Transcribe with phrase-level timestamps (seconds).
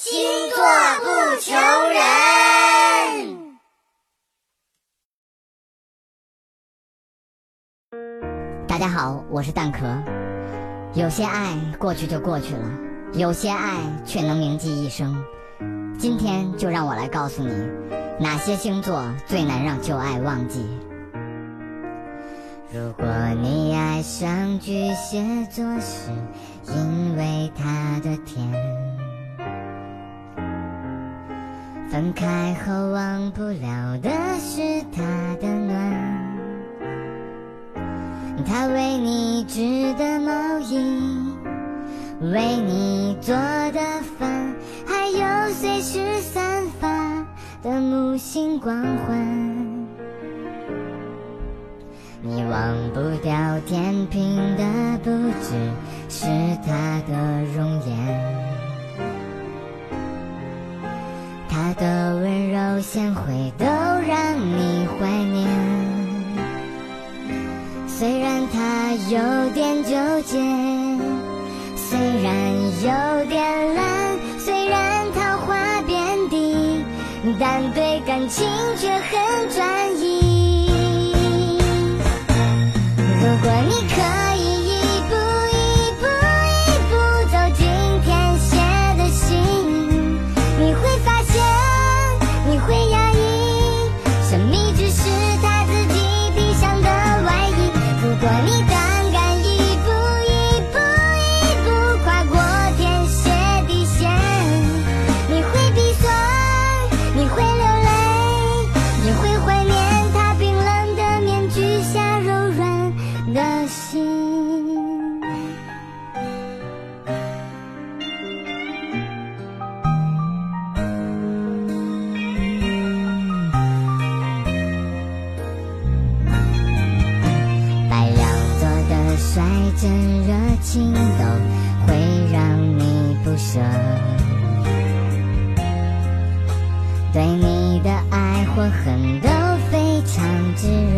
[0.00, 0.16] 星
[0.50, 0.58] 座
[1.00, 1.06] 不
[1.40, 1.56] 求
[1.92, 1.98] 人。
[8.68, 9.80] 大家好，我是蛋壳。
[10.94, 12.70] 有些爱过去就过去了，
[13.14, 15.20] 有些爱却能铭记一生。
[15.98, 17.52] 今天就让我来告诉你，
[18.20, 20.64] 哪些星座最难让旧爱忘记。
[22.72, 23.04] 如果
[23.42, 26.12] 你爱上巨蟹座，是
[26.72, 28.48] 因为他的甜。
[31.98, 35.02] 分开后忘不了的是他
[35.40, 35.74] 的暖，
[38.46, 40.78] 他为你织的毛衣，
[42.20, 43.80] 为你做的
[44.16, 44.54] 饭，
[44.86, 47.26] 还有随时散发
[47.64, 49.18] 的木星光环。
[52.22, 54.62] 你忘不掉天平的
[55.02, 55.10] 不
[55.42, 55.56] 只
[56.08, 56.26] 是
[56.64, 58.37] 他的容颜。
[61.60, 65.44] 他的温柔贤惠都让你怀念，
[67.88, 69.90] 虽然他有点纠
[70.22, 70.38] 结，
[71.74, 72.32] 虽然
[72.80, 76.84] 有点懒，虽然桃花遍地，
[77.40, 80.17] 但对感情却很专一。
[129.80, 129.90] 真
[130.26, 130.98] 热情都
[131.86, 131.94] 会
[132.32, 132.38] 让
[132.78, 133.60] 你不舍？
[137.12, 139.28] 对你的爱或恨都
[139.70, 140.24] 非常
[140.56, 140.96] 炙热，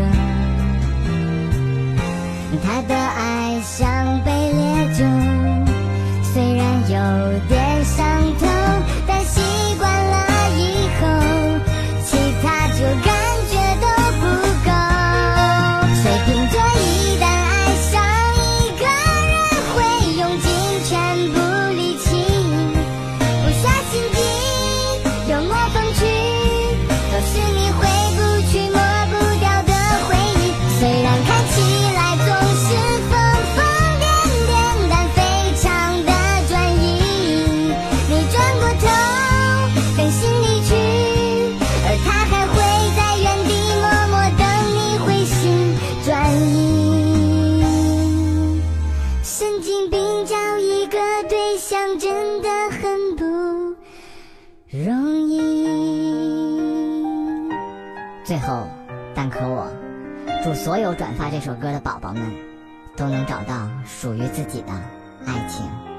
[2.64, 4.62] 他的爱像杯烈
[4.94, 5.04] 酒，
[6.32, 6.97] 虽然有
[7.48, 7.59] 点
[49.50, 49.96] 曾经比
[50.26, 50.96] 较一个
[51.28, 53.24] 对象真的很不
[54.70, 55.66] 容易。
[58.24, 58.68] 最后，
[59.12, 59.66] 蛋壳我
[60.44, 62.22] 祝所有转发这首歌的宝宝们
[62.96, 64.72] 都能找到属于自己的
[65.26, 65.89] 爱情。